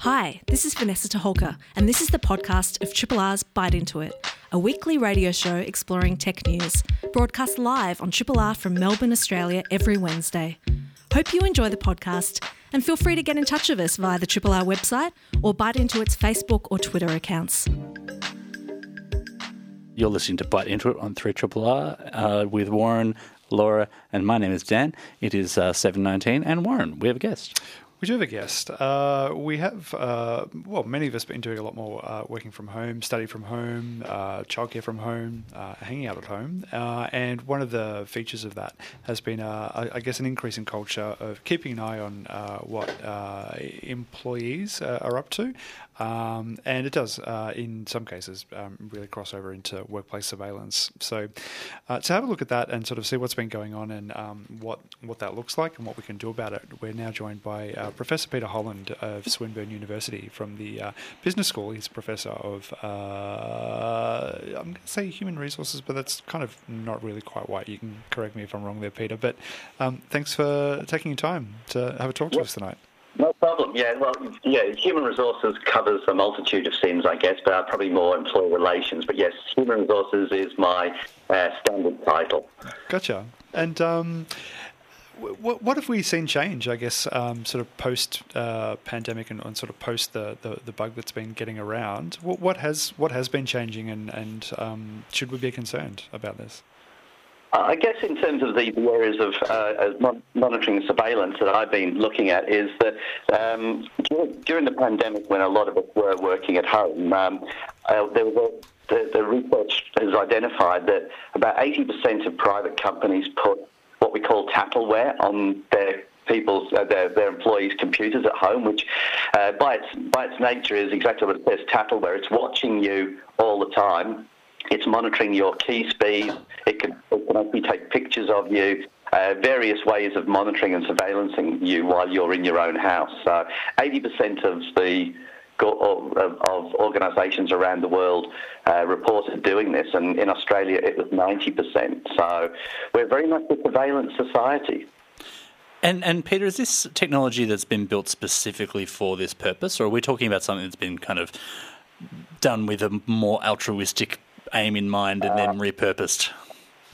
[0.00, 4.00] Hi, this is Vanessa Toholka, and this is the podcast of Triple R's Bite Into
[4.00, 4.14] It,
[4.50, 9.62] a weekly radio show exploring tech news, broadcast live on Triple R from Melbourne, Australia,
[9.70, 10.56] every Wednesday.
[11.12, 12.42] Hope you enjoy the podcast,
[12.72, 15.52] and feel free to get in touch with us via the Triple R website or
[15.52, 17.68] Bite Into It's Facebook or Twitter accounts.
[19.96, 23.16] You're listening to Bite Into It on 3 Triple R uh, with Warren,
[23.50, 24.94] Laura, and my name is Dan.
[25.20, 27.60] It is uh, 7.19, and Warren, we have a guest.
[28.00, 28.70] We do have a guest.
[28.70, 32.50] Uh, we have, uh, well, many of us been doing a lot more uh, working
[32.50, 36.64] from home, study from home, uh, childcare from home, uh, hanging out at home.
[36.72, 40.64] Uh, and one of the features of that has been, I guess, an increase in
[40.64, 42.24] culture of keeping an eye on
[42.62, 42.88] what
[43.82, 45.52] employees are up to.
[46.00, 47.18] Um, and it does,
[47.54, 50.90] in some cases, um, really cross over into workplace surveillance.
[51.00, 51.28] So,
[51.88, 54.14] to have a look at that and sort of see what's been going on and
[54.16, 57.10] um, what what that looks like and what we can do about it, we're now
[57.10, 60.92] joined by Professor Peter Holland of Swinburne University from the uh,
[61.22, 61.70] Business School.
[61.70, 66.56] He's a Professor of, uh, I'm going to say human resources, but that's kind of
[66.68, 67.68] not really quite right.
[67.68, 69.16] You can correct me if I'm wrong there, Peter.
[69.16, 69.36] But
[69.78, 72.78] um, thanks for taking your time to have a talk to us tonight.
[73.18, 73.72] No problem.
[73.74, 78.16] Yeah, well, yeah, human resources covers a multitude of sins, I guess, but probably more
[78.16, 79.04] employee relations.
[79.04, 80.96] But yes, human resources is my
[81.28, 82.48] uh, standard title.
[82.88, 83.26] Gotcha.
[83.52, 84.26] And um,
[85.20, 89.44] what, what have we seen change, I guess, um, sort of post uh, pandemic and,
[89.44, 92.16] and, sort of post the, the, the, bug that's been getting around?
[92.22, 96.38] What, what has what has been changing, and, and um, should we be concerned about
[96.38, 96.62] this?
[97.52, 101.98] I guess in terms of the, areas of uh, monitoring and surveillance that I've been
[101.98, 102.94] looking at is that
[103.32, 103.88] um,
[104.44, 107.44] during the pandemic, when a lot of us were working at home, um,
[107.88, 113.58] uh, there the, the, research has identified that about 80% of private companies put
[114.00, 118.86] what we call tattleware on their people's uh, their, their employees' computers at home, which
[119.34, 122.16] uh, by its by its nature is exactly what it says, tattleware.
[122.16, 124.26] It's watching you all the time.
[124.70, 126.32] It's monitoring your key speed.
[126.66, 126.99] It can,
[127.44, 128.86] can take pictures of you.
[129.12, 133.10] Uh, various ways of monitoring and surveillancing you while you're in your own house.
[133.24, 133.44] So,
[133.78, 135.12] 80% of the
[135.62, 136.16] of,
[136.48, 138.32] of organisations around the world
[138.66, 142.16] uh, reported doing this, and in Australia it was 90%.
[142.16, 142.52] So
[142.94, 144.86] we're very much a surveillance society.
[145.82, 149.88] And and Peter, is this technology that's been built specifically for this purpose, or are
[149.88, 151.32] we talking about something that's been kind of
[152.40, 154.20] done with a more altruistic
[154.52, 156.32] aim in mind and uh, then repurposed?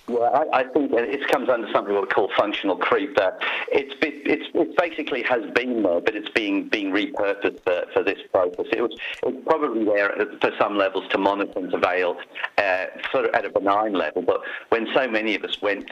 [0.08, 3.16] Well, I, I, think it comes under something we call functional creep.
[3.16, 3.38] That
[3.72, 8.20] it's it's it basically has been there, but it's being being repurposed for, for this
[8.32, 8.68] purpose.
[8.72, 12.16] It was it's probably there for some levels to monitor and surveil,
[12.58, 14.22] uh, sort of at a benign level.
[14.22, 15.90] But when so many of us went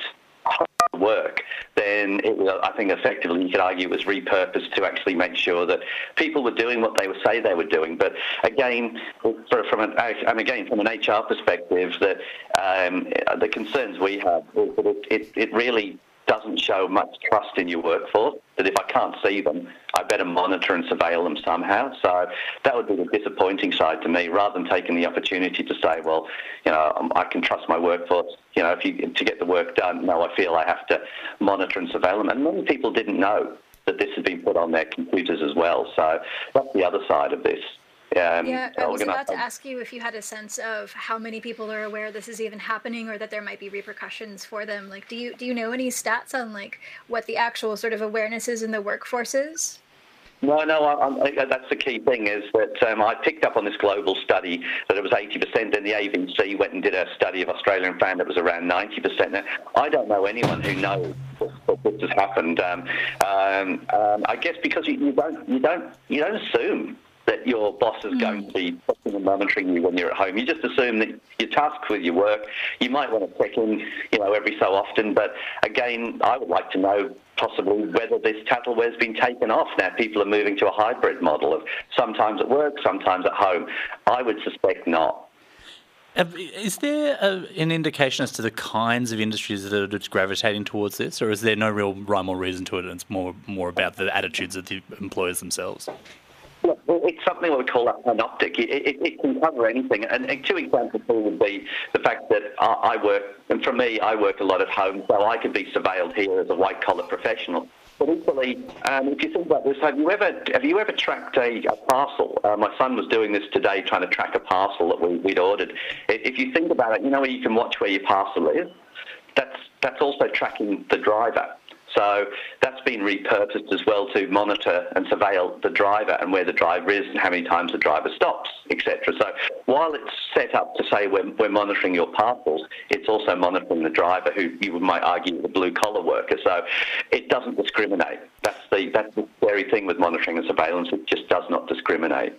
[0.98, 1.42] work,
[1.74, 5.66] then it I think effectively you could argue it was repurposed to actually make sure
[5.66, 5.80] that
[6.16, 7.96] people were doing what they would say they were doing.
[7.96, 12.18] But again, from an and again from an HR perspective, that
[12.60, 13.08] um,
[13.40, 17.68] the concerns we have is that it, it, it really doesn't show much trust in
[17.68, 18.36] your workforce.
[18.56, 21.92] That if I can't see them, I better monitor and surveil them somehow.
[22.02, 22.26] So
[22.64, 26.00] that would be the disappointing side to me, rather than taking the opportunity to say,
[26.02, 26.28] well,
[26.64, 28.32] you know, um, I can trust my workforce.
[28.54, 31.00] You know, if you to get the work done, no, I feel I have to
[31.40, 32.28] monitor and surveil them.
[32.28, 35.92] And many people didn't know that this had been put on their computers as well.
[35.94, 36.20] So
[36.54, 37.60] that's the other side of this.
[38.16, 41.18] Um, yeah, I was about to ask you if you had a sense of how
[41.18, 44.64] many people are aware this is even happening, or that there might be repercussions for
[44.64, 44.88] them.
[44.88, 48.02] Like, do you do you know any stats on like what the actual sort of
[48.02, 49.80] awareness is in the workforce is?
[50.42, 53.64] No, no, I, I, that's the key thing is that um, I picked up on
[53.64, 57.40] this global study that it was 80%, and the ABC went and did a study
[57.40, 59.30] of Australia and found it was around 90%.
[59.30, 59.44] Now,
[59.74, 62.60] I don't know anyone who knows that this has happened.
[62.60, 62.80] Um,
[63.26, 66.98] um, um, I guess because you, you, don't, you don't, you don't assume
[67.34, 68.78] that your boss is going to be hmm.
[68.86, 70.36] watching and monitoring you when you're at home.
[70.38, 71.08] You just assume that
[71.38, 72.46] you're tasked with your work.
[72.80, 73.80] You might want to check in,
[74.12, 75.14] you know, every so often.
[75.14, 79.68] But again, I would like to know possibly whether this tattleware has been taken off.
[79.78, 81.62] Now people are moving to a hybrid model of
[81.96, 83.66] sometimes at work, sometimes at home.
[84.06, 85.28] I would suspect not.
[86.16, 90.64] Is there a, an indication as to the kinds of industries that are just gravitating
[90.64, 92.84] towards this, or is there no real rhyme or reason to it?
[92.84, 95.88] And it's more more about the attitudes of the employers themselves
[96.64, 98.58] it's something we call an optic.
[98.58, 100.04] It, it, it, can cover anything.
[100.04, 104.14] And, and two examples would be the fact that I work, and for me, I
[104.14, 107.04] work a lot at home, so I could be surveilled here as a white collar
[107.04, 107.68] professional.
[107.98, 108.56] But equally,
[108.88, 111.76] um, if you think about this, have you ever have you ever tracked a, a
[111.88, 112.40] parcel?
[112.42, 115.38] Uh, my son was doing this today, trying to track a parcel that we, would
[115.38, 115.74] ordered.
[116.08, 118.68] If you think about it, you know where you can watch where your parcel is.
[119.36, 121.54] That's that's also tracking the driver.
[121.96, 122.26] So
[122.60, 126.90] that's been repurposed as well to monitor and surveil the driver and where the driver
[126.90, 129.14] is and how many times the driver stops, etc.
[129.18, 129.32] So
[129.66, 133.90] while it's set up to say we're, we're monitoring your parcels, it's also monitoring the
[133.90, 136.36] driver, who you might argue is a blue collar worker.
[136.42, 136.62] So
[137.12, 138.20] it doesn't discriminate.
[138.42, 140.88] That's the that's the scary thing with monitoring and surveillance.
[140.92, 142.34] It just does not discriminate.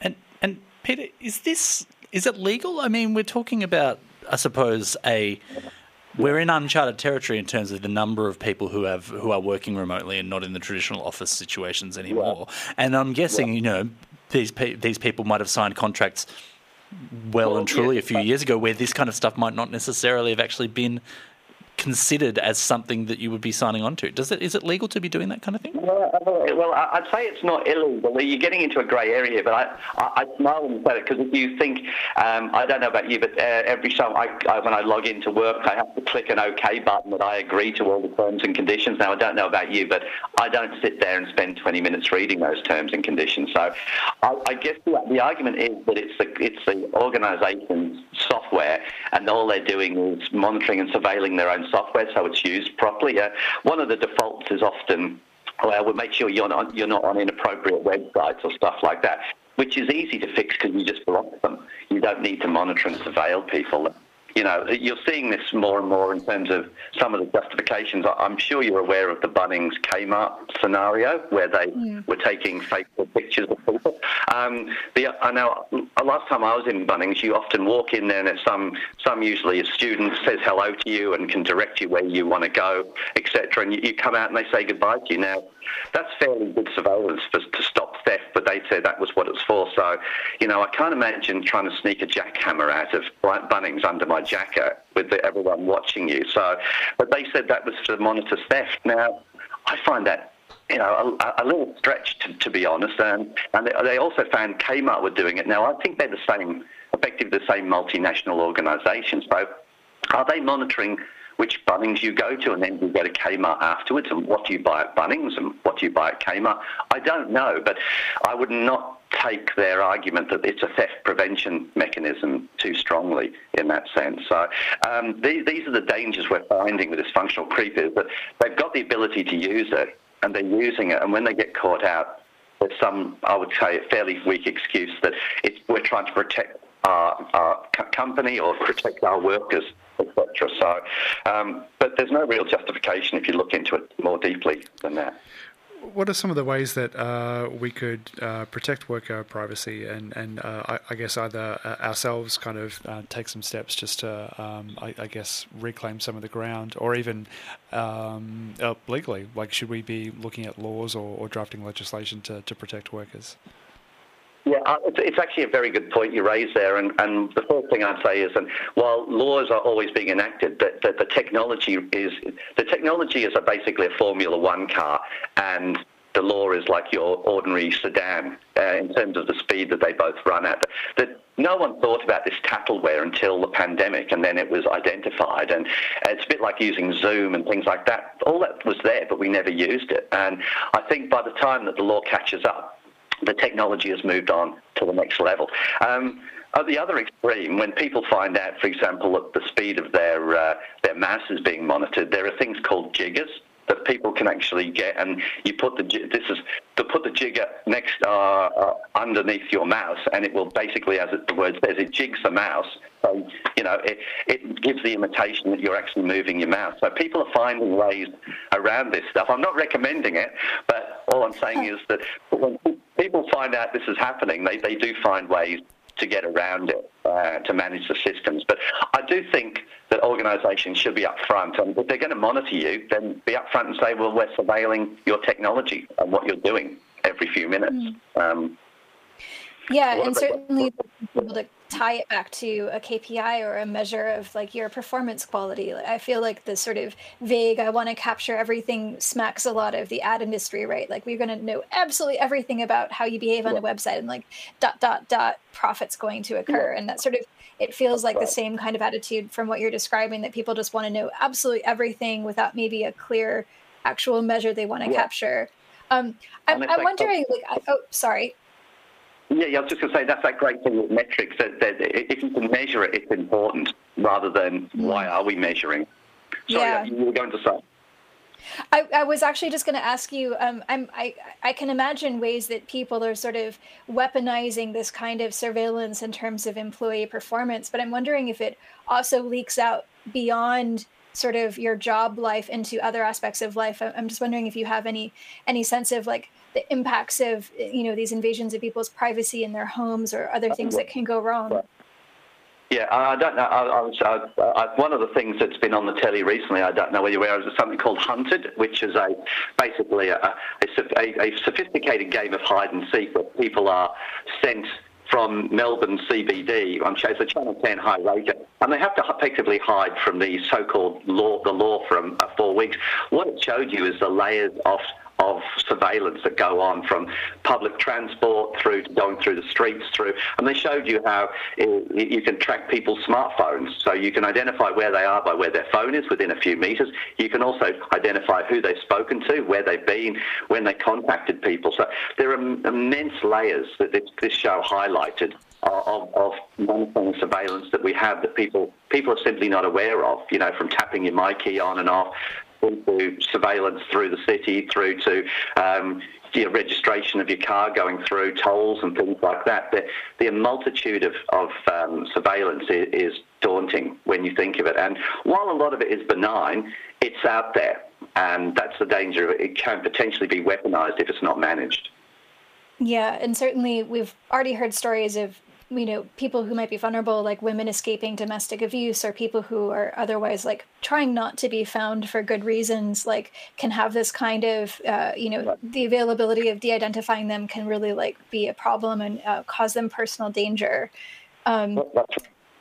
[0.00, 2.80] And and Peter, is this is it legal?
[2.80, 3.98] I mean, we're talking about,
[4.30, 5.40] I suppose, a
[6.16, 9.40] we're in uncharted territory in terms of the number of people who have who are
[9.40, 12.46] working remotely and not in the traditional office situations anymore.
[12.48, 12.74] Yeah.
[12.78, 13.54] And I'm guessing, yeah.
[13.54, 13.88] you know,
[14.30, 16.26] these pe- these people might have signed contracts
[17.32, 19.54] well, well and truly yeah, a few years ago where this kind of stuff might
[19.54, 21.00] not necessarily have actually been
[21.76, 24.10] considered as something that you would be signing on to.
[24.10, 25.72] Does it is it legal to be doing that kind of thing?
[25.74, 28.20] Well, I'd say it's not illegal.
[28.20, 31.06] You're getting into a grey area, but I, I, I smile when you say it
[31.06, 31.80] because if you think,
[32.16, 35.06] um, I don't know about you, but uh, every time I, I, when I log
[35.06, 38.14] into work, I have to click an OK button that I agree to all the
[38.16, 38.98] terms and conditions.
[38.98, 40.04] Now, I don't know about you, but
[40.38, 43.50] I don't sit there and spend 20 minutes reading those terms and conditions.
[43.54, 43.72] So
[44.22, 48.80] I, I guess the, the argument is that it's the, it's the organisation's software,
[49.12, 53.20] and all they're doing is monitoring and surveilling their own software so it's used properly.
[53.20, 53.30] Uh,
[53.62, 55.20] one of the defaults is often,
[55.62, 59.20] well, we'll make sure you're not, you're not on inappropriate websites or stuff like that,
[59.56, 61.66] which is easy to fix because you just block them.
[61.90, 63.94] You don't need to monitor and surveil people
[64.34, 68.04] you know, you're seeing this more and more in terms of some of the justifications.
[68.18, 72.00] I'm sure you're aware of the Bunnings Kmart scenario where they yeah.
[72.06, 73.98] were taking fake pictures of people.
[74.34, 75.66] Um, the, I know
[76.04, 79.22] last time I was in Bunnings, you often walk in there and there's some, some
[79.22, 82.50] usually a student says hello to you and can direct you where you want to
[82.50, 83.62] go, etc.
[83.62, 85.18] And you, you come out and they say goodbye to you.
[85.18, 85.44] Now,
[85.92, 89.42] that's fairly good surveillance for, to stop theft, but they said that was what it's
[89.42, 89.68] for.
[89.74, 89.96] So,
[90.40, 94.20] you know, I can't imagine trying to sneak a jackhammer out of Bunnings under my
[94.20, 96.24] jacket with the, everyone watching you.
[96.32, 96.58] So,
[96.98, 98.78] but they said that was to monitor theft.
[98.84, 99.22] Now,
[99.66, 100.32] I find that
[100.70, 102.98] you know, a, a little stretch to, to, be honest.
[102.98, 105.46] And, and they also found Kmart were doing it.
[105.46, 106.64] Now, I think they're the same,
[106.94, 109.24] effectively the same multinational organisations.
[109.30, 109.46] So,
[110.12, 110.98] are they monitoring
[111.36, 114.52] which Bunnings you go to, and then you go to Kmart afterwards, and what do
[114.52, 116.60] you buy at Bunnings, and what do you buy at Kmart?
[116.92, 117.78] I don't know, but
[118.26, 123.68] I would not take their argument that it's a theft prevention mechanism too strongly in
[123.68, 124.20] that sense.
[124.28, 124.48] So
[124.88, 128.06] um, these, these are the dangers we're finding with this functional creep is that
[128.40, 131.54] they've got the ability to use it, and they're using it, and when they get
[131.54, 132.20] caught out,
[132.60, 136.64] there's some, I would say, a fairly weak excuse that it's, we're trying to protect
[136.84, 139.64] our, our company or protect our workers
[139.98, 140.48] etc.
[140.60, 140.80] So,
[141.30, 145.20] um, but there's no real justification if you look into it more deeply than that.
[145.92, 150.16] What are some of the ways that uh, we could uh, protect worker privacy and,
[150.16, 154.00] and uh, I, I, guess either uh, ourselves kind of uh, take some steps just
[154.00, 157.26] to, um, I, I, guess, reclaim some of the ground or even
[157.70, 159.28] um, uh, legally?
[159.34, 163.36] Like, should we be looking at laws or, or drafting legislation to, to protect workers?
[164.46, 166.76] Yeah, uh, it's, actually a very good point you raised there.
[166.76, 170.58] And, and the first thing I'd say is, and while laws are always being enacted,
[170.58, 172.12] that, that the technology is
[172.56, 175.00] the technology is a basically a Formula One car,
[175.38, 175.78] and
[176.14, 179.94] the law is like your ordinary sedan uh, in terms of the speed that they
[179.94, 180.62] both run at.
[180.98, 185.50] That no one thought about this tattleware until the pandemic, and then it was identified.
[185.50, 185.66] And
[186.06, 188.20] it's a bit like using Zoom and things like that.
[188.26, 190.06] All that was there, but we never used it.
[190.12, 190.42] And
[190.74, 192.78] I think by the time that the law catches up,
[193.22, 195.48] the technology has moved on to the next level.
[195.86, 196.20] Um,
[196.56, 200.36] at the other extreme, when people find out, for example, that the speed of their
[200.36, 203.30] uh, their mouse is being monitored, there are things called jiggers
[203.84, 206.38] that people can actually get, and you put the this is
[206.76, 211.08] to put the jigger next uh, uh, underneath your mouse, and it will basically, as
[211.12, 212.66] it, the word says, it jigs the mouse.
[213.04, 216.74] So you know, it it gives the imitation that you're actually moving your mouse.
[216.80, 218.08] So people are finding ways
[218.54, 219.26] around this stuff.
[219.28, 220.32] I'm not recommending it,
[220.66, 222.00] but all I'm saying is that
[222.30, 222.58] when
[222.98, 225.60] people find out this is happening, they, they do find ways
[225.98, 228.44] to get around it, uh, to manage the systems.
[228.46, 228.58] But
[228.94, 229.60] I do think
[229.90, 231.60] that organisations should be upfront.
[231.60, 234.96] And if they're going to monitor you, then be upfront and say, well, we're surveilling
[235.06, 237.76] your technology and what you're doing every few minutes.
[238.16, 238.20] Mm.
[238.20, 238.58] Um,
[239.70, 240.74] yeah, and certainly
[241.74, 245.74] tie it back to a KPI or a measure of like your performance quality.
[245.74, 249.74] I feel like the sort of vague, I want to capture everything smacks a lot
[249.74, 250.88] of the ad industry, right?
[250.88, 254.06] Like we're going to know absolutely everything about how you behave on a website and
[254.06, 254.24] like
[254.60, 256.72] dot, dot, dot, profits going to occur.
[256.72, 257.22] And that sort of,
[257.58, 260.74] it feels like the same kind of attitude from what you're describing that people just
[260.74, 263.46] want to know absolutely everything without maybe a clear
[263.84, 264.96] actual measure they want to yeah.
[264.96, 265.48] capture.
[265.90, 266.14] Um,
[266.48, 268.34] I'm, I'm wondering, like, I, oh, sorry.
[269.30, 271.58] Yeah, yeah, I was just going to say that's that great thing with metrics that,
[271.60, 275.86] that if you can measure it, it's important rather than why are we measuring.
[276.48, 276.84] Sorry, yeah.
[276.84, 277.60] you were going to say.
[278.72, 280.36] I, I was actually just going to ask you.
[280.38, 283.58] Um, I'm, I I can imagine ways that people are sort of
[283.90, 288.58] weaponizing this kind of surveillance in terms of employee performance, but I'm wondering if it
[288.86, 293.80] also leaks out beyond sort of your job life into other aspects of life.
[293.80, 295.12] I'm just wondering if you have any
[295.46, 299.52] any sense of like the impacts of you know these invasions of people's privacy in
[299.52, 301.62] their homes or other things that can go wrong.
[302.70, 303.42] Yeah, I don't know.
[303.42, 306.92] I, I I, one of the things that's been on the telly recently, I don't
[306.92, 309.10] know whether you're aware, is something called Hunted, which is a
[309.58, 310.34] basically a,
[310.96, 313.94] a, a sophisticated game of hide and seek where people are
[314.42, 314.66] sent
[315.14, 316.84] from Melbourne CBD.
[316.84, 320.18] I'm sure it's a Channel 10 high rater, and they have to effectively hide from
[320.18, 322.76] the so-called law, the law for uh, four weeks.
[323.10, 324.80] What it showed you is the layers of
[325.18, 327.06] of surveillance that go on from
[327.42, 331.28] public transport through to going through the streets through and they showed you how
[331.58, 335.32] eh, it, you can track people's smartphones so you can identify where they are by
[335.32, 339.20] where their phone is within a few meters you can also identify who they've spoken
[339.20, 340.16] to where they've been
[340.48, 341.86] when they contacted people so
[342.18, 347.82] there are immense layers that this, this show highlighted uh, of, of monitoring surveillance that
[347.82, 350.20] we have that people people are simply not aware of.
[350.30, 352.14] You know, from tapping your Myki on and off
[352.84, 355.24] through surveillance through the city, through to
[355.56, 356.00] um,
[356.42, 359.70] registration of your car going through tolls and things like that.
[359.70, 359.86] The,
[360.18, 364.74] the multitude of, of um, surveillance is, daunting when you think of it.
[364.74, 367.82] And while a lot of it is benign, it's out there.
[368.16, 369.32] And that's the danger.
[369.32, 371.90] It can potentially be weaponized if it's not managed.
[372.78, 375.38] Yeah, and certainly we've already heard stories of
[375.70, 379.70] you know people who might be vulnerable like women escaping domestic abuse or people who
[379.70, 384.12] are otherwise like trying not to be found for good reasons like can have this
[384.12, 388.54] kind of uh, you know the availability of de-identifying them can really like be a
[388.54, 390.90] problem and uh, cause them personal danger.
[391.46, 391.82] Um,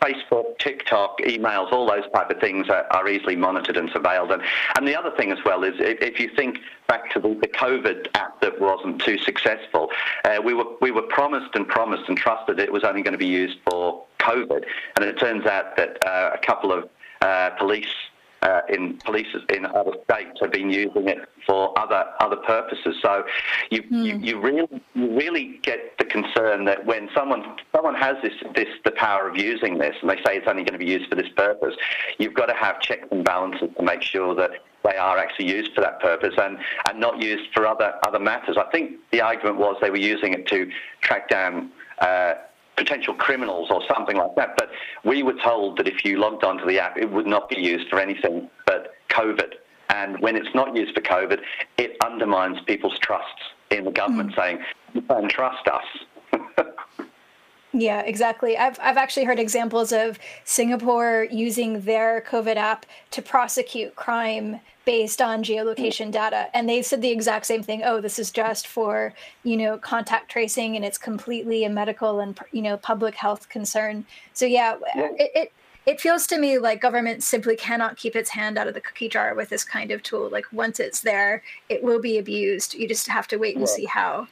[0.03, 4.33] Facebook, TikTok, emails, all those type of things are, are, easily monitored and surveilled.
[4.33, 4.43] And,
[4.77, 7.48] and the other thing as well is if, if you think back to the, the,
[7.48, 9.89] COVID app that wasn't too successful,
[10.25, 13.17] uh, we, were, we were promised and promised and trusted it was only going to
[13.17, 14.65] be used for COVID.
[14.98, 16.89] And it turns out that uh, a couple of
[17.22, 17.88] uh, police
[18.43, 22.95] uh, in police in other states have been using it for other other purposes.
[23.01, 23.23] So
[23.71, 24.05] you, mm.
[24.05, 28.67] you, you really you really get the concern that when someone someone has this this
[28.83, 31.15] the power of using this and they say it's only going to be used for
[31.15, 31.75] this purpose,
[32.17, 34.51] you've got to have checks and balances to make sure that
[34.83, 36.57] they are actually used for that purpose and,
[36.89, 38.57] and not used for other other matters.
[38.57, 40.69] I think the argument was they were using it to
[41.01, 41.71] track down.
[42.00, 42.33] Uh,
[42.75, 44.55] potential criminals or something like that.
[44.57, 44.69] But
[45.03, 47.89] we were told that if you logged onto the app, it would not be used
[47.89, 49.53] for anything but COVID.
[49.89, 51.39] And when it's not used for COVID,
[51.77, 54.35] it undermines people's trusts in the government, mm.
[54.35, 54.59] saying,
[54.93, 55.85] you can trust us.
[57.73, 58.55] Yeah, exactly.
[58.55, 65.21] I've I've actually heard examples of Singapore using their COVID app to prosecute crime based
[65.21, 69.13] on geolocation data and they said the exact same thing oh this is just for
[69.43, 74.05] you know contact tracing and it's completely a medical and you know public health concern
[74.33, 75.07] so yeah, yeah.
[75.17, 75.53] It, it
[75.85, 79.07] it feels to me like government simply cannot keep its hand out of the cookie
[79.07, 82.85] jar with this kind of tool like once it's there it will be abused you
[82.85, 83.73] just have to wait and yeah.
[83.73, 84.27] see how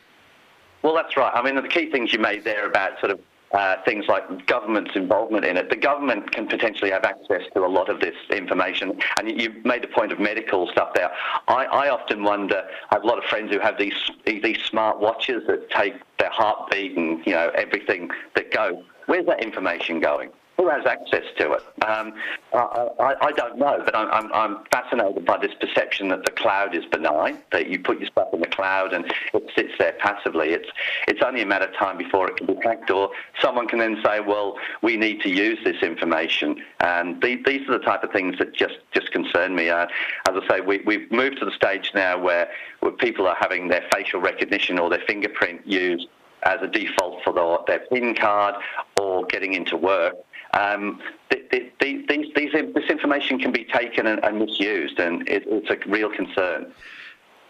[0.84, 1.32] well, that's right.
[1.34, 3.20] I mean, the key things you made there about sort of
[3.54, 5.70] uh, things like government's involvement in it.
[5.70, 9.00] The government can potentially have access to a lot of this information.
[9.18, 11.12] And you made the point of medical stuff there.
[11.48, 13.94] I, I often wonder, I have a lot of friends who have these,
[14.26, 18.84] these smart watches that take their heartbeat and, you know, everything that go.
[19.08, 20.30] Where's that information going?
[20.62, 21.64] Who has access to it?
[21.84, 22.14] Um,
[22.54, 26.32] I, I, I, don't know, but I'm, I'm, I'm, fascinated by this perception that the
[26.32, 29.94] cloud is benign, that you put your stuff in the cloud and it sits there
[29.94, 30.50] passively.
[30.50, 30.70] It's,
[31.08, 33.10] it's only a matter of time before it can be hacked, or
[33.42, 36.62] someone can then say, well, we need to use this information.
[36.80, 39.70] And these, these are the type of things that just, just concern me.
[39.70, 39.88] Uh,
[40.30, 42.50] as I say, we, we've moved to the stage now where,
[42.82, 46.08] where people are having their facial recognition or their fingerprint used
[46.44, 48.56] as a default for the, their PIN card
[49.00, 50.16] or getting into work.
[50.54, 55.28] Um, the, the, the, these, these, this information can be taken and, and misused, and
[55.28, 56.74] it, it's a real concern.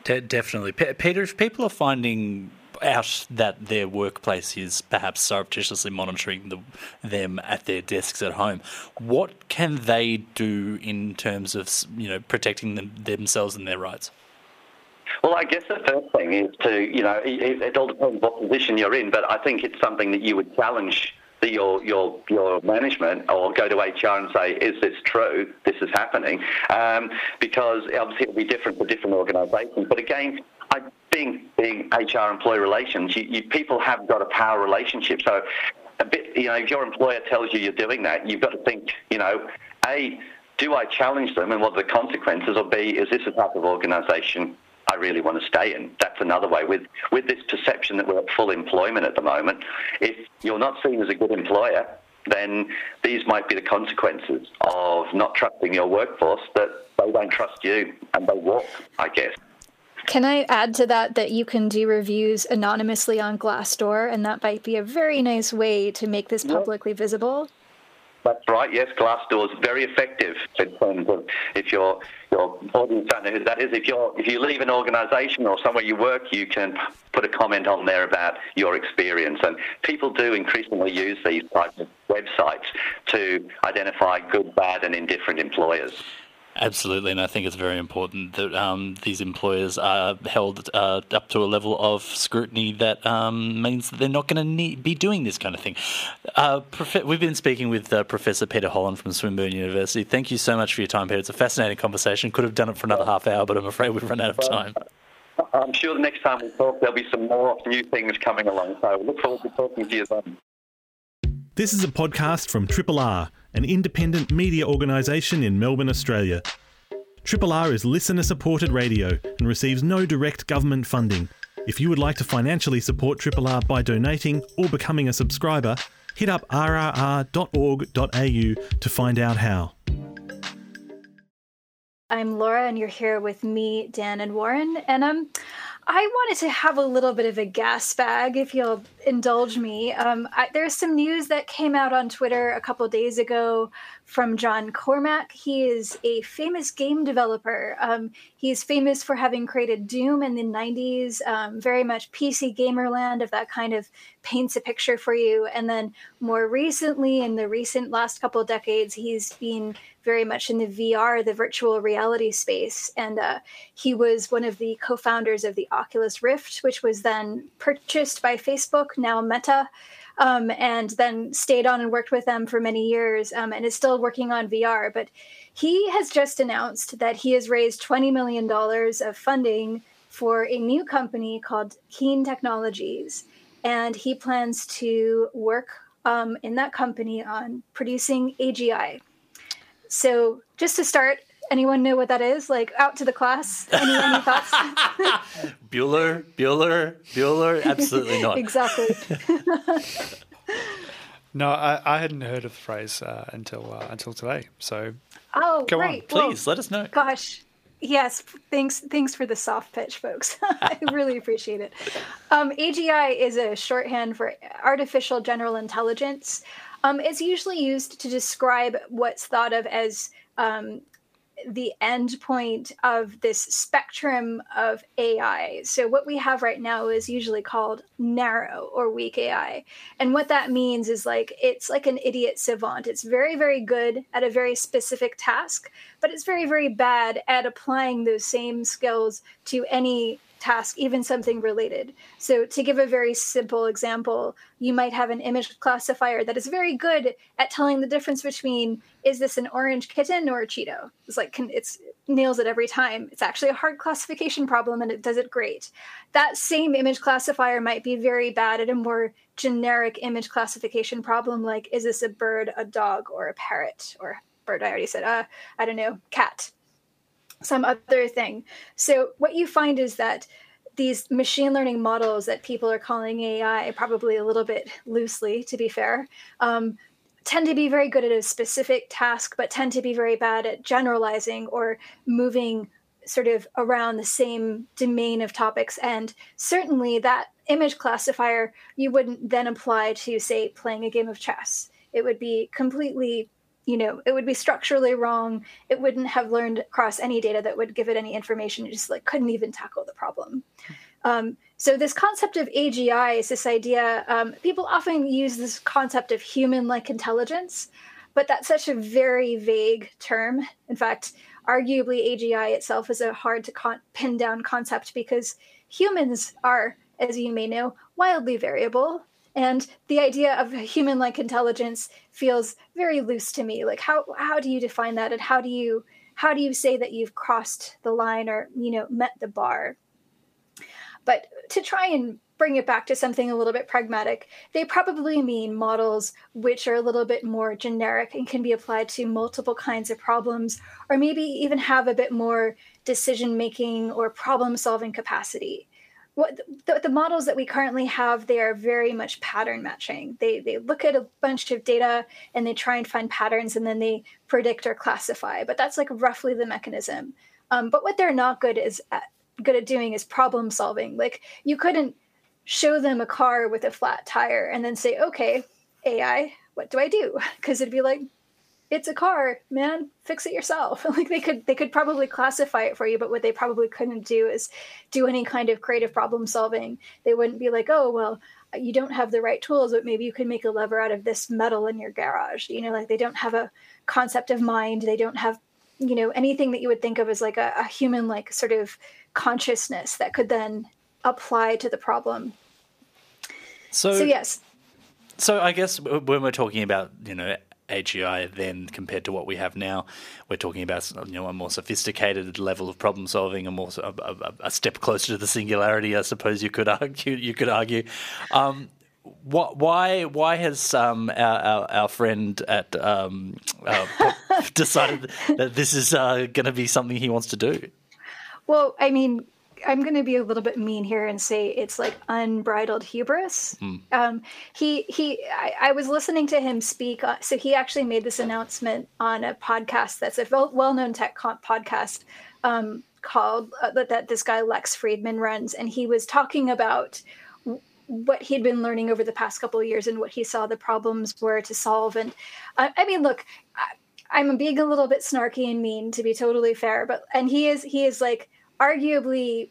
[0.04, 0.72] De- definitely.
[0.72, 6.60] P- Peter, if people are finding out that their workplace is perhaps surreptitiously monitoring the,
[7.08, 8.62] them at their desks at home,
[8.98, 14.12] what can they do in terms of you know protecting them, themselves and their rights?
[15.24, 18.42] Well, I guess the first thing is to, you know, it, it all depends what
[18.42, 21.14] position you're in, but I think it's something that you would challenge
[21.50, 25.54] your your your management or go to HR and say, is this true?
[25.66, 29.88] This is happening, um, because obviously it'll be different for different organisations.
[29.90, 30.40] But again,
[30.72, 30.82] I
[31.12, 35.22] think being HR employee relations, you, you, people have got a power relationship.
[35.24, 35.42] So
[36.00, 38.58] a bit, you know, if your employer tells you you're doing that, you've got to
[38.60, 39.50] think, you know,
[39.88, 40.20] a
[40.58, 42.56] do I challenge them and what are the consequences?
[42.56, 44.56] Or B, is this a type of organisation
[44.92, 45.92] I really want to stay in?
[46.02, 46.66] That's another way.
[46.66, 46.82] With,
[47.12, 49.64] with this perception that we're at full employment at the moment,
[50.02, 51.88] if you're not seen as a good employer,
[52.28, 52.68] then
[53.02, 56.70] these might be the consequences of not trusting your workforce that
[57.00, 58.66] they don't trust you and they walk,
[59.00, 59.34] I guess.
[60.08, 64.44] Can I add to that that you can do reviews anonymously on Glassdoor, and that
[64.44, 67.50] might be a very nice way to make this publicly visible?
[68.24, 68.72] That's right.
[68.72, 71.26] Yes, glass doors very effective in terms of
[71.56, 72.00] if your
[72.32, 73.74] your audience don't know who that is.
[73.74, 76.78] If you if you leave an organisation or somewhere you work, you can
[77.14, 79.40] put a comment on there about your experience.
[79.44, 82.66] And people do increasingly use these types of websites
[83.08, 86.04] to identify good, bad, and indifferent employers.
[86.62, 91.28] Absolutely, and I think it's very important that um, these employers are held uh, up
[91.30, 95.24] to a level of scrutiny that um, means that they're not going to be doing
[95.24, 95.76] this kind of thing.
[96.36, 100.04] Uh, prof- we've been speaking with uh, Professor Peter Holland from Swinburne University.
[100.04, 101.18] Thank you so much for your time, Peter.
[101.18, 102.30] It's a fascinating conversation.
[102.30, 104.48] Could have done it for another half hour, but I'm afraid we've run out of
[104.48, 104.76] time.
[105.54, 108.78] I'm sure the next time we talk, there'll be some more new things coming along.
[108.82, 110.38] So I look forward to talking to you then.
[111.56, 116.42] This is a podcast from Triple R an independent media organisation in Melbourne, Australia.
[117.26, 121.28] Triple R is listener supported radio and receives no direct government funding.
[121.68, 125.76] If you would like to financially support Triple R by donating or becoming a subscriber,
[126.16, 127.26] hit up rrr.org.au
[128.14, 129.74] to find out how.
[132.10, 134.78] I'm Laura, and you're here with me, Dan, and Warren.
[134.88, 135.28] And um,
[135.88, 139.94] I wanted to have a little bit of a gas bag, if you'll indulge me.
[139.94, 143.72] Um, I, there's some news that came out on Twitter a couple days ago
[144.06, 145.32] from John Carmack.
[145.32, 147.78] He is a famous game developer.
[147.80, 153.24] Um, he's famous for having created Doom in the 90s, um, very much PC Gamerland,
[153.24, 153.90] of that kind of
[154.22, 155.46] paints a picture for you.
[155.48, 160.58] And then more recently, in the recent last couple decades, he's been very much in
[160.58, 162.92] the VR, the virtual reality space.
[162.98, 163.40] And uh,
[163.74, 168.22] he was one of the co founders of the Oculus Rift, which was then purchased
[168.22, 169.70] by Facebook, now Meta.
[170.18, 173.74] Um, and then stayed on and worked with them for many years um, and is
[173.74, 174.94] still working on VR.
[174.94, 175.08] But
[175.54, 180.84] he has just announced that he has raised $20 million of funding for a new
[180.84, 183.24] company called Keen Technologies.
[183.64, 185.70] And he plans to work
[186.04, 189.00] um, in that company on producing AGI,
[189.92, 192.50] so just to start, anyone know what that is?
[192.50, 193.68] Like out to the class?
[193.72, 194.52] Any, any thoughts?
[195.70, 197.64] Bueller, Bueller, Bueller?
[197.64, 198.38] Absolutely not.
[198.38, 198.88] exactly.
[201.34, 204.48] no, I, I, hadn't heard of the phrase uh, until uh, until today.
[204.60, 204.94] So,
[205.34, 206.04] oh, go great.
[206.04, 206.88] on, please well, let us know.
[206.92, 207.44] Gosh,
[207.80, 208.22] yes.
[208.50, 210.38] Thanks, thanks for the soft pitch, folks.
[210.44, 211.74] I really appreciate it.
[212.30, 216.44] Um, AGI is a shorthand for artificial general intelligence.
[216.84, 220.82] Um, it's usually used to describe what's thought of as um,
[221.48, 225.62] the end point of this spectrum of AI.
[225.64, 229.64] So, what we have right now is usually called narrow or weak AI.
[230.00, 232.88] And what that means is like it's like an idiot savant.
[232.88, 237.46] It's very, very good at a very specific task, but it's very, very bad at
[237.46, 241.94] applying those same skills to any task, even something related.
[242.18, 246.48] So, to give a very simple example, you might have an image classifier that is
[246.48, 250.92] very good at telling the difference between is this an orange kitten or a Cheeto?
[251.08, 253.08] It's like can, it's nails it every time.
[253.12, 255.72] It's actually a hard classification problem and it does it great.
[256.12, 261.44] That same image classifier might be very bad at a more generic image classification problem
[261.44, 263.96] like is this a bird, a dog, or a parrot?
[264.00, 265.24] Or bird, I already said, uh,
[265.58, 266.52] I don't know, cat
[267.42, 268.44] some other thing.
[268.76, 270.28] So what you find is that
[270.76, 275.58] these machine learning models that people are calling AI, probably a little bit loosely, to
[275.58, 276.08] be fair,
[276.40, 276.78] um,
[277.24, 280.46] tend to be very good at a specific task, but tend to be very bad
[280.46, 282.70] at generalizing or moving
[283.06, 285.78] sort of around the same domain of topics.
[285.80, 291.20] And certainly that image classifier you wouldn't then apply to, say, playing a game of
[291.20, 291.70] chess.
[291.94, 293.30] It would be completely
[293.66, 295.46] you know it would be structurally wrong.
[295.70, 298.66] It wouldn't have learned across any data that would give it any information.
[298.66, 300.44] It just like couldn't even tackle the problem.
[301.04, 306.12] Um, so this concept of agi is this idea um, people often use this concept
[306.12, 307.70] of human-like intelligence
[308.14, 310.42] but that's such a very vague term.
[310.70, 311.14] In fact
[311.48, 315.36] arguably agi itself is a hard to con- pin down concept because
[315.70, 319.02] humans are as you may know wildly variable
[319.36, 323.66] and the idea of human like intelligence feels very loose to me.
[323.66, 325.12] Like how how do you define that?
[325.12, 325.84] And how do you
[326.16, 329.78] how do you say that you've crossed the line or you know met the bar?
[331.06, 335.22] But to try and bring it back to something a little bit pragmatic, they probably
[335.22, 339.54] mean models which are a little bit more generic and can be applied to multiple
[339.54, 344.92] kinds of problems, or maybe even have a bit more decision making or problem solving
[344.92, 345.68] capacity.
[346.16, 350.18] What the, the, models that we currently have, they are very much pattern matching.
[350.20, 353.66] They they look at a bunch of data and they try and find patterns and
[353.66, 355.46] then they predict or classify.
[355.46, 357.14] But that's like roughly the mechanism.
[357.50, 359.04] Um, but what they're not good is at,
[359.42, 360.98] good at doing is problem solving.
[360.98, 361.96] Like you couldn't
[362.44, 365.44] show them a car with a flat tire and then say, okay,
[365.86, 367.18] AI, what do I do?
[367.38, 368.02] Because it'd be like,
[368.72, 370.86] it's a car, man, fix it yourself.
[370.98, 374.08] like they could they could probably classify it for you, but what they probably couldn't
[374.08, 374.50] do is
[374.90, 376.80] do any kind of creative problem solving.
[377.04, 378.22] They wouldn't be like, oh well,
[378.58, 381.04] you don't have the right tools, but maybe you can make a lever out of
[381.04, 382.50] this metal in your garage.
[382.50, 383.52] You know, like they don't have a
[383.86, 384.84] concept of mind.
[384.84, 385.38] They don't have,
[385.78, 388.54] you know, anything that you would think of as like a, a human like sort
[388.54, 388.78] of
[389.14, 390.66] consciousness that could then
[391.04, 392.32] apply to the problem.
[393.70, 394.40] So, so yes.
[395.18, 397.36] So I guess when we're talking about you know
[397.72, 399.86] AGI then compared to what we have now,
[400.30, 403.94] we're talking about you know a more sophisticated level of problem solving, a more a,
[404.00, 407.16] a, a step closer to the singularity, I suppose you could argue.
[407.16, 407.84] You could argue.
[408.32, 408.70] Um,
[409.24, 413.88] what, why why has um, our, our, our friend at um, uh,
[414.54, 417.70] decided that this is uh, going to be something he wants to do?
[418.48, 419.26] Well, I mean,
[419.66, 423.56] I'm going to be a little bit mean here and say it's like unbridled hubris.
[423.62, 423.82] Mm.
[423.92, 424.22] Um,
[424.54, 427.04] he he, I, I, was listening to him speak.
[427.04, 432.04] Uh, so he actually made this announcement on a podcast that's a well-known tech podcast
[432.44, 437.02] um, called uh, that, that this guy Lex Fridman runs, and he was talking about
[437.88, 440.56] what he'd been learning over the past couple of years and what he saw the
[440.56, 441.96] problems were to solve.
[441.96, 442.14] And
[442.58, 443.26] uh, I mean, look.
[443.56, 443.76] I,
[444.14, 447.48] I'm being a little bit snarky and mean to be totally fair, but and he
[447.48, 448.30] is he is like
[448.62, 449.50] arguably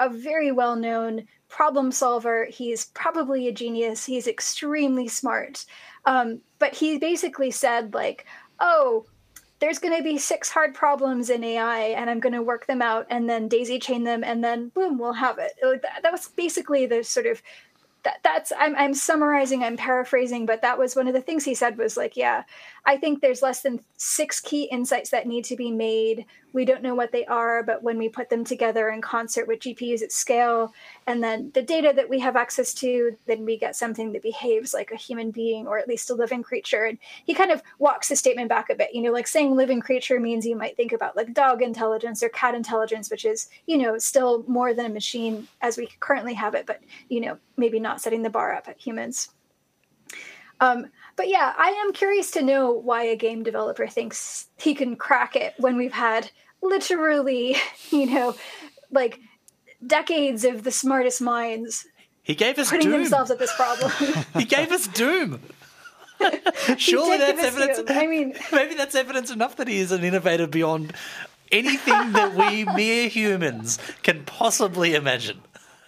[0.00, 2.46] a very well known problem solver.
[2.46, 4.06] He's probably a genius.
[4.06, 5.66] He's extremely smart.
[6.06, 8.26] Um, but he basically said, like,
[8.58, 9.04] oh,
[9.60, 12.82] there's going to be six hard problems in AI, and I'm going to work them
[12.82, 15.52] out and then daisy chain them, and then boom, we'll have it.
[16.02, 17.42] That, was basically the sort of
[18.04, 21.54] that, that's I'm, I'm summarizing i'm paraphrasing but that was one of the things he
[21.54, 22.42] said was like yeah
[22.84, 26.82] i think there's less than six key insights that need to be made we don't
[26.82, 30.12] know what they are but when we put them together in concert with gpus at
[30.12, 30.72] scale
[31.06, 34.74] and then the data that we have access to then we get something that behaves
[34.74, 36.84] like a human being or at least a living creature.
[36.84, 38.94] And he kind of walks the statement back a bit.
[38.94, 42.28] You know like saying living creature means you might think about like dog intelligence or
[42.28, 46.54] cat intelligence which is you know still more than a machine as we currently have
[46.54, 49.30] it but you know maybe not setting the bar up at humans.
[50.60, 54.96] Um, but yeah, I am curious to know why a game developer thinks he can
[54.96, 56.30] crack it when we've had
[56.62, 57.56] literally,
[57.90, 58.34] you know,
[58.90, 59.18] like
[59.86, 61.86] decades of the smartest minds.
[62.22, 63.02] He gave us putting Doom.
[63.02, 63.90] themselves at this problem.
[64.38, 65.40] he gave us Doom.
[66.76, 67.78] Surely that's evidence.
[67.78, 67.98] Doom.
[67.98, 70.92] I mean, maybe that's evidence enough that he is an innovator beyond
[71.50, 75.40] anything that we mere humans can possibly imagine.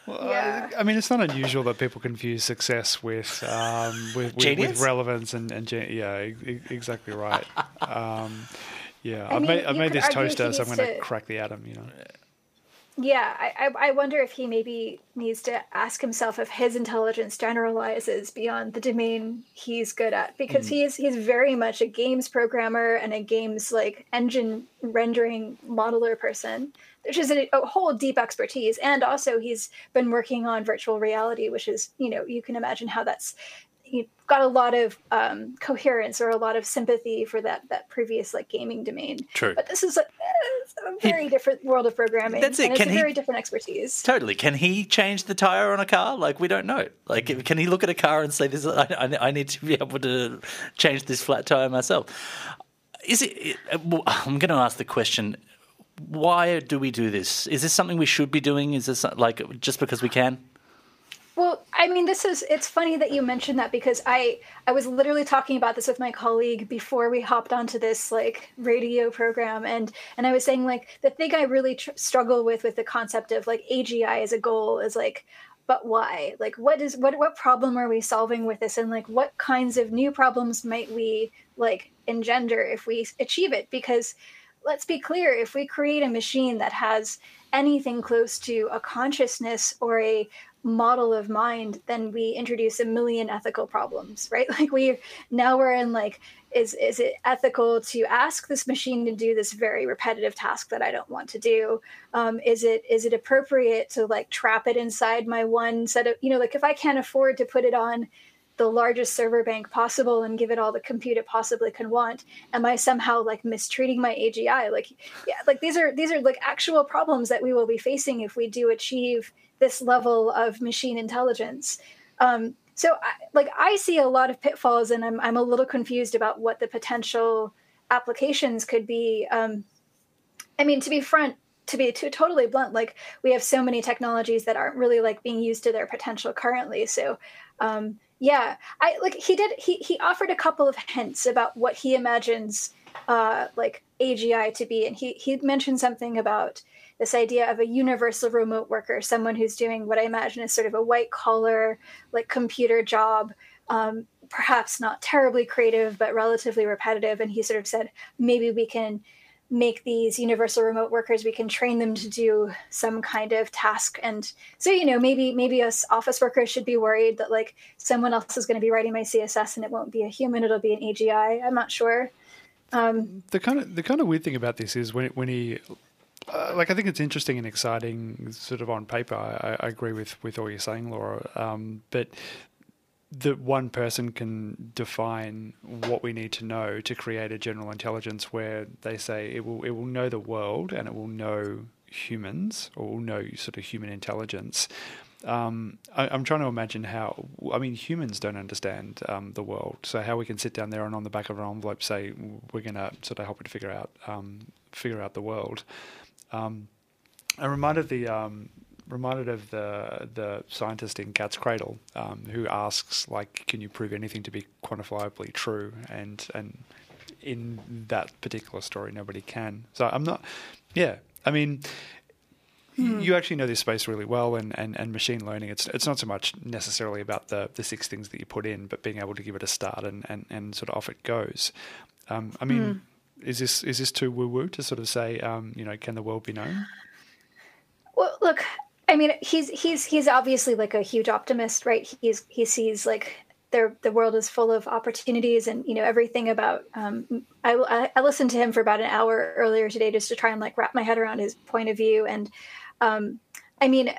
[0.06, 0.70] Well, yeah.
[0.76, 4.80] I, I, mean, it's not unusual that people confuse success with um, with, with, with,
[4.80, 6.16] relevance and, and yeah,
[6.70, 7.44] exactly right.
[7.80, 8.48] Um,
[9.02, 11.64] yeah, I have made, I've made this toaster, so I'm going to crack the atom.
[11.66, 11.82] You know.
[12.96, 18.30] Yeah, I, I wonder if he maybe needs to ask himself if his intelligence generalizes
[18.30, 20.70] beyond the domain he's good at because mm.
[20.70, 26.72] he's he's very much a games programmer and a games like engine rendering modeler person,
[27.06, 28.78] which is a, a whole deep expertise.
[28.78, 32.88] And also, he's been working on virtual reality, which is you know you can imagine
[32.88, 33.34] how that's
[33.84, 37.88] you got a lot of um, coherence or a lot of sympathy for that that
[37.88, 39.18] previous like gaming domain.
[39.34, 39.54] True.
[39.54, 42.40] But this is a, a very he, different world of programming.
[42.40, 42.74] That's it.
[42.74, 44.02] Can it's a very different expertise.
[44.02, 44.34] Totally.
[44.34, 46.16] Can he change the tire on a car?
[46.16, 46.88] Like we don't know.
[47.06, 48.66] Like can he look at a car and say this?
[48.66, 50.40] I, I, I need to be able to
[50.76, 52.06] change this flat tire myself.
[53.06, 53.58] Is it?
[53.70, 55.36] I'm going to ask the question.
[56.08, 57.46] Why do we do this?
[57.46, 58.74] Is this something we should be doing?
[58.74, 60.38] Is this like just because we can?
[61.36, 64.86] Well, I mean, this is it's funny that you mentioned that because I I was
[64.86, 69.64] literally talking about this with my colleague before we hopped onto this like radio program
[69.64, 72.84] and and I was saying like the thing I really tr- struggle with with the
[72.84, 75.26] concept of like AGI as a goal is like
[75.66, 76.34] but why?
[76.38, 79.76] Like what is what what problem are we solving with this and like what kinds
[79.76, 84.14] of new problems might we like engender if we achieve it because
[84.64, 87.18] let's be clear if we create a machine that has
[87.52, 90.28] anything close to a consciousness or a
[90.64, 94.48] model of mind, then we introduce a million ethical problems, right?
[94.50, 94.98] Like we
[95.30, 96.20] now we're in like,
[96.52, 100.82] is is it ethical to ask this machine to do this very repetitive task that
[100.82, 101.80] I don't want to do?
[102.14, 106.14] Um, is it is it appropriate to like trap it inside my one set of
[106.20, 108.08] you know like if I can't afford to put it on
[108.56, 112.24] the largest server bank possible and give it all the compute it possibly can want?
[112.52, 114.90] Am i somehow like mistreating my agi like
[115.26, 118.36] yeah like these are these are like actual problems that we will be facing if
[118.36, 121.78] we do achieve this level of machine intelligence.
[122.18, 125.66] Um, so I, like i see a lot of pitfalls and i'm, I'm a little
[125.66, 127.54] confused about what the potential
[127.90, 129.28] applications could be.
[129.30, 129.64] Um,
[130.58, 131.36] i mean to be front
[131.66, 135.22] to be to totally blunt like we have so many technologies that aren't really like
[135.22, 136.86] being used to their potential currently.
[136.86, 137.18] So
[137.60, 141.74] um, yeah i like he did he he offered a couple of hints about what
[141.74, 142.72] he imagines
[143.06, 146.62] uh like agi to be and he he mentioned something about
[146.98, 150.66] this idea of a universal remote worker someone who's doing what i imagine is sort
[150.66, 151.78] of a white collar
[152.12, 153.30] like computer job
[153.68, 158.64] um, perhaps not terribly creative but relatively repetitive and he sort of said maybe we
[158.64, 159.00] can
[159.50, 163.98] make these universal remote workers we can train them to do some kind of task
[164.02, 168.14] and so you know maybe maybe us office workers should be worried that like someone
[168.14, 170.58] else is going to be writing my css and it won't be a human it'll
[170.58, 172.10] be an agi i'm not sure
[172.72, 175.60] um, the kind of the kind of weird thing about this is when when he
[176.28, 179.14] uh, like I think it's interesting and exciting, sort of on paper.
[179.14, 181.28] I, I agree with, with all you're saying, Laura.
[181.34, 182.08] Um, but
[183.18, 188.32] that one person can define what we need to know to create a general intelligence
[188.32, 192.70] where they say it will it will know the world and it will know humans
[192.76, 194.68] or will know sort of human intelligence.
[195.24, 197.26] Um, I, am trying to imagine how.
[197.52, 200.84] I mean, humans don't understand um, the world, so how we can sit down there
[200.84, 202.12] and on the back of an envelope say
[202.52, 205.64] we're going to sort of help it figure out um, figure out the world.
[206.30, 206.68] Um,
[207.38, 208.50] I'm reminded the um,
[208.88, 213.92] reminded of the the scientist in Cat's Cradle um, who asks like, "Can you prove
[213.92, 216.58] anything to be quantifiably true?" And and
[217.22, 219.64] in that particular story, nobody can.
[219.72, 220.22] So I'm not.
[220.74, 221.60] Yeah, I mean.
[222.76, 222.98] Hmm.
[222.98, 225.48] You actually know this space really well, and, and, and machine learning.
[225.48, 228.66] It's it's not so much necessarily about the, the six things that you put in,
[228.66, 231.00] but being able to give it a start and, and, and sort of off it
[231.04, 231.52] goes.
[232.08, 232.82] Um, I mean,
[233.20, 233.28] hmm.
[233.28, 235.94] is this is this too woo woo to sort of say, um, you know, can
[235.94, 236.66] the world be known?
[237.96, 238.44] Well, look,
[238.94, 241.84] I mean, he's he's he's obviously like a huge optimist, right?
[242.00, 243.16] He's he sees like
[243.50, 246.62] there the world is full of opportunities, and you know everything about.
[246.74, 250.30] Um, I I listened to him for about an hour earlier today just to try
[250.30, 252.30] and like wrap my head around his point of view, and
[252.80, 253.18] um,
[253.60, 253.92] I mean,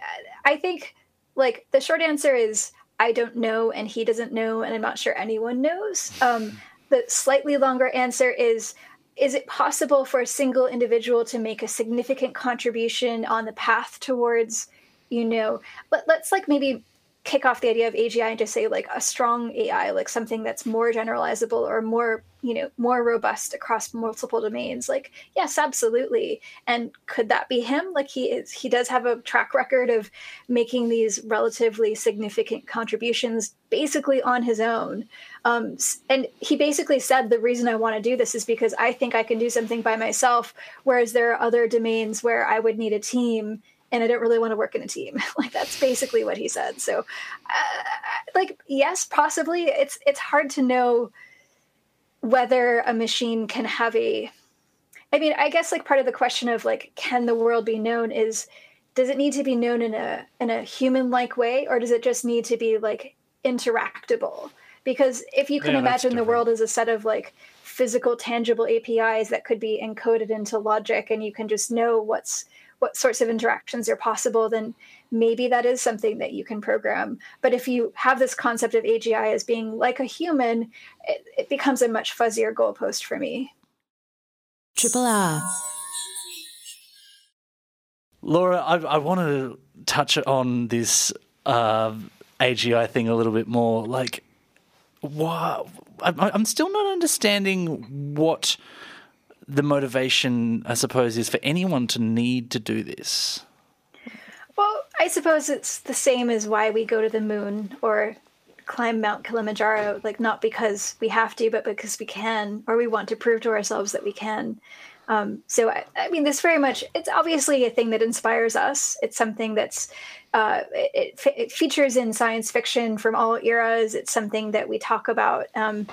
[0.46, 0.96] I think
[1.36, 4.98] like the short answer is I don't know, and he doesn't know, and I'm not
[4.98, 6.14] sure anyone knows.
[6.22, 8.76] Um, the slightly longer answer is
[9.18, 14.00] is it possible for a single individual to make a significant contribution on the path
[14.00, 14.70] towards
[15.10, 16.84] you know but let's like maybe
[17.24, 20.44] kick off the idea of agi and just say like a strong ai like something
[20.44, 24.88] that's more generalizable or more you know more robust across multiple domains.
[24.88, 26.42] Like yes absolutely.
[26.68, 27.92] And could that be him?
[27.92, 30.12] Like he is he does have a track record of
[30.48, 35.06] making these relatively significant contributions basically on his own.
[35.44, 38.92] Um, and he basically said the reason i want to do this is because i
[38.92, 42.80] think i can do something by myself whereas there are other domains where i would
[42.80, 45.22] need a team and I don't really want to work in a team.
[45.38, 46.82] like that's basically what he said.
[46.82, 47.84] So, uh,
[48.34, 49.66] like, yes, possibly.
[49.66, 51.12] It's it's hard to know
[52.22, 54.32] whether a machine can have a.
[55.14, 57.80] I mean, I guess like part of the question of like, can the world be
[57.80, 58.48] known is,
[58.96, 61.92] does it need to be known in a in a human like way, or does
[61.92, 64.52] it just need to be like interactable?
[64.84, 68.68] Because if you can yeah, imagine the world as a set of like physical, tangible
[68.68, 72.46] APIs that could be encoded into logic, and you can just know what's
[72.80, 74.76] what sorts of interactions are possible, then
[75.12, 77.20] maybe that is something that you can program.
[77.42, 80.72] But if you have this concept of AGI as being like a human,
[81.08, 83.54] it, it becomes a much fuzzier goalpost for me.
[84.76, 85.42] Triple R.
[88.22, 91.14] Laura, I, I want to touch on this
[91.46, 91.94] uh,
[92.40, 93.86] AGI thing a little bit more.
[93.86, 94.24] Like,
[95.02, 95.62] why?
[96.02, 98.58] I'm still not understanding what
[99.48, 103.42] the motivation, I suppose, is for anyone to need to do this?
[104.58, 108.16] Well, I suppose it's the same as why we go to the moon or
[108.66, 112.88] climb Mount Kilimanjaro, like not because we have to, but because we can, or we
[112.88, 114.60] want to prove to ourselves that we can.
[115.08, 118.98] Um, so, I, I, mean, this very much, it's obviously a thing that inspires us.
[119.04, 119.90] It's something that's,
[120.34, 123.94] uh, it, it, features in science fiction from all eras.
[123.94, 125.46] It's something that we talk about.
[125.54, 125.86] Um,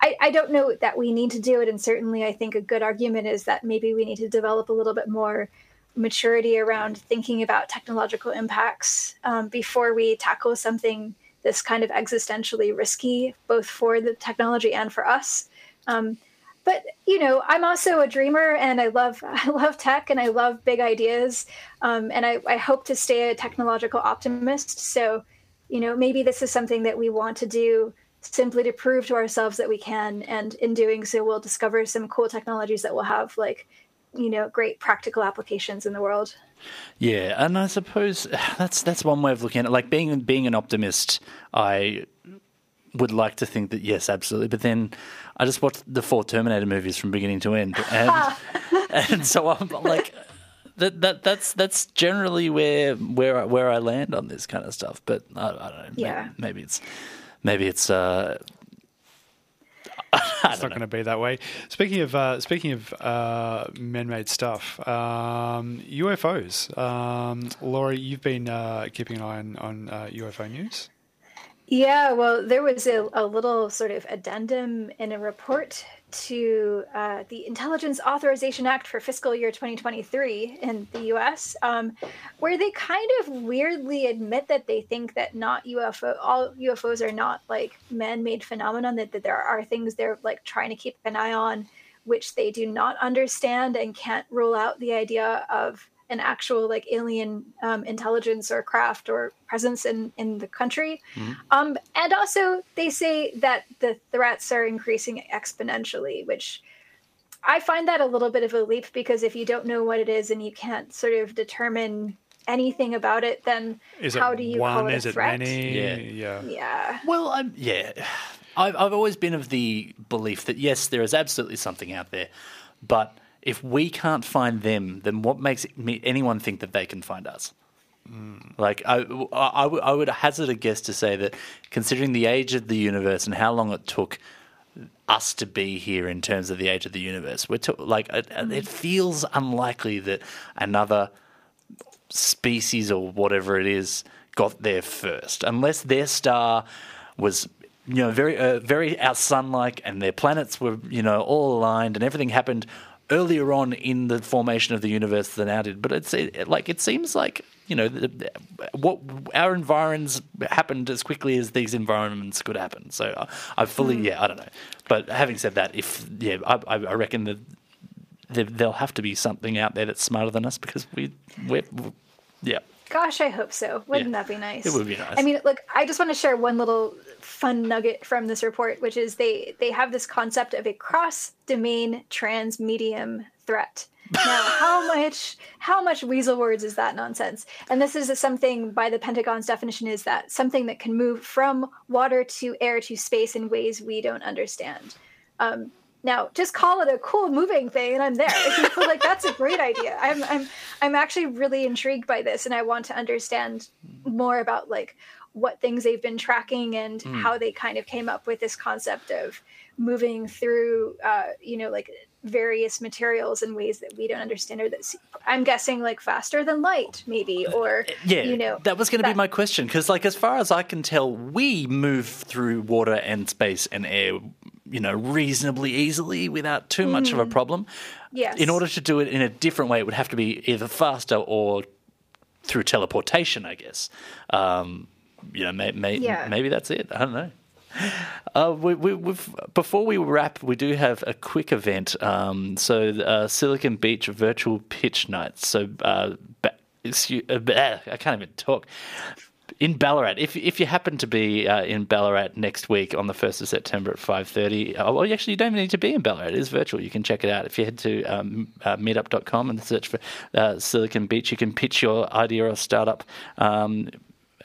[0.00, 1.68] I, I don't know that we need to do it.
[1.68, 4.72] And certainly, I think a good argument is that maybe we need to develop a
[4.72, 5.48] little bit more
[5.96, 12.76] maturity around thinking about technological impacts um, before we tackle something this kind of existentially
[12.76, 15.48] risky, both for the technology and for us.
[15.86, 16.18] Um,
[16.64, 20.28] but you know, I'm also a dreamer, and I love I love tech, and I
[20.28, 21.46] love big ideas,
[21.82, 24.78] um, and I, I hope to stay a technological optimist.
[24.78, 25.24] So,
[25.68, 27.92] you know, maybe this is something that we want to do
[28.34, 32.08] simply to prove to ourselves that we can, and in doing so, we'll discover some
[32.08, 33.68] cool technologies that will have like,
[34.14, 36.34] you know, great practical applications in the world.
[36.98, 38.26] Yeah, and I suppose
[38.58, 39.70] that's that's one way of looking at it.
[39.70, 41.20] Like being being an optimist,
[41.52, 42.06] I
[42.94, 44.48] would like to think that yes, absolutely.
[44.48, 44.92] But then
[45.36, 48.34] I just watched the four Terminator movies from beginning to end, and
[48.90, 50.14] and so I'm like.
[50.76, 55.02] That, that that's that's generally where where where I land on this kind of stuff,
[55.06, 55.88] but I, I don't know.
[55.96, 56.22] Yeah.
[56.22, 56.80] Maybe, maybe it's
[57.42, 58.38] maybe it's uh,
[60.44, 61.38] it's not going to be that way.
[61.68, 66.76] Speaking of uh, speaking of uh, man-made stuff, um, UFOs.
[66.76, 70.88] Um, Laurie, you've been uh, keeping an eye on, on UFO uh, news.
[71.66, 77.24] Yeah, well, there was a, a little sort of addendum in a report to uh,
[77.28, 81.96] the Intelligence Authorization Act for fiscal year 2023 in the US, um,
[82.38, 87.12] where they kind of weirdly admit that they think that not UFO, all UFOs are
[87.12, 90.96] not like man made phenomenon, that, that there are things they're like trying to keep
[91.04, 91.66] an eye on,
[92.04, 96.86] which they do not understand and can't rule out the idea of an actual like
[96.90, 101.02] alien um, intelligence or craft or presence in in the country.
[101.14, 101.32] Mm-hmm.
[101.50, 106.62] um, and also they say that the threats are increasing exponentially which
[107.44, 110.00] i find that a little bit of a leap because if you don't know what
[110.00, 112.16] it is and you can't sort of determine
[112.46, 114.72] anything about it then is how do you one?
[114.72, 115.34] call it is a threat?
[115.34, 115.76] it many?
[115.76, 115.96] Yeah.
[115.96, 116.42] Yeah.
[116.42, 117.00] Yeah.
[117.06, 117.92] Well I'm, yeah.
[118.56, 122.28] I've, I've always been of the belief that yes there is absolutely something out there
[122.82, 123.16] but
[123.48, 125.64] if we can't find them, then what makes
[126.04, 127.54] anyone think that they can find us?
[128.06, 128.52] Mm.
[128.58, 128.98] Like, I,
[129.32, 131.34] I, I would hazard a guess to say that
[131.70, 134.18] considering the age of the universe and how long it took
[135.08, 138.10] us to be here in terms of the age of the universe, we're to, like,
[138.10, 140.20] it, it feels unlikely that
[140.56, 141.08] another
[142.10, 146.64] species or whatever it is got there first, unless their star
[147.16, 147.48] was
[147.86, 151.96] you know very uh, very out sun-like and their planets were you know all aligned
[151.96, 152.66] and everything happened
[153.10, 155.80] earlier on in the formation of the universe than our did.
[155.80, 158.30] But it's it, like it seems like you know the,
[158.72, 158.98] what
[159.34, 162.90] our environs happened as quickly as these environments could happen.
[162.90, 164.04] So I, I fully mm.
[164.04, 164.48] yeah I don't know.
[164.88, 167.38] But having said that, if yeah I, I reckon that
[168.30, 171.12] there'll have to be something out there that's smarter than us because we
[171.46, 171.62] we're,
[172.42, 172.58] yeah.
[172.90, 173.82] Gosh, I hope so.
[173.86, 174.64] Wouldn't yeah, that be nice?
[174.64, 175.18] It would be nice.
[175.18, 178.80] I mean, look, I just want to share one little fun nugget from this report,
[178.80, 183.86] which is they they have this concept of a cross-domain trans medium threat.
[184.12, 187.46] Now, how much how much weasel words is that nonsense?
[187.70, 191.70] And this is something by the Pentagon's definition is that something that can move from
[191.88, 194.94] water to air to space in ways we don't understand.
[195.40, 195.70] Um,
[196.04, 198.28] now, just call it a cool moving thing, and I'm there.
[198.30, 199.96] I feel like that's a great idea.
[200.00, 200.48] I'm, I'm,
[200.80, 203.68] I'm actually really intrigued by this, and I want to understand
[204.04, 204.96] more about like
[205.32, 207.20] what things they've been tracking and mm.
[207.20, 209.40] how they kind of came up with this concept of
[209.76, 211.90] moving through, uh, you know, like
[212.24, 214.82] various materials in ways that we don't understand or that
[215.26, 219.08] I'm guessing like faster than light maybe or yeah you know that was going to
[219.08, 222.94] be my question because like as far as I can tell we move through water
[222.94, 224.18] and space and air
[224.70, 227.30] you know, reasonably easily without too much of a mm.
[227.30, 227.66] problem.
[228.12, 228.36] Yes.
[228.38, 230.68] In order to do it in a different way, it would have to be either
[230.68, 231.64] faster or
[232.42, 233.90] through teleportation, I guess.
[234.30, 234.88] Um,
[235.32, 236.26] you know, may, may, yeah.
[236.28, 236.88] maybe that's it.
[236.90, 237.30] I don't know.
[238.34, 239.14] Uh, we, we,
[239.54, 241.96] before we wrap, we do have a quick event.
[242.02, 245.38] Um, so, uh, Silicon Beach virtual pitch night.
[245.38, 246.54] So, uh, ba-
[246.84, 248.66] excuse, uh, I can't even talk
[249.60, 250.14] in Ballarat.
[250.18, 253.48] If if you happen to be uh, in Ballarat next week on the first of
[253.48, 256.28] September at five thirty, uh, well, actually, you don't even need to be in Ballarat.
[256.28, 256.80] It is virtual.
[256.80, 259.98] You can check it out if you head to um, uh, meetup.com and search for
[260.34, 261.30] uh, Silicon Beach.
[261.30, 263.04] You can pitch your idea or startup
[263.38, 263.88] um,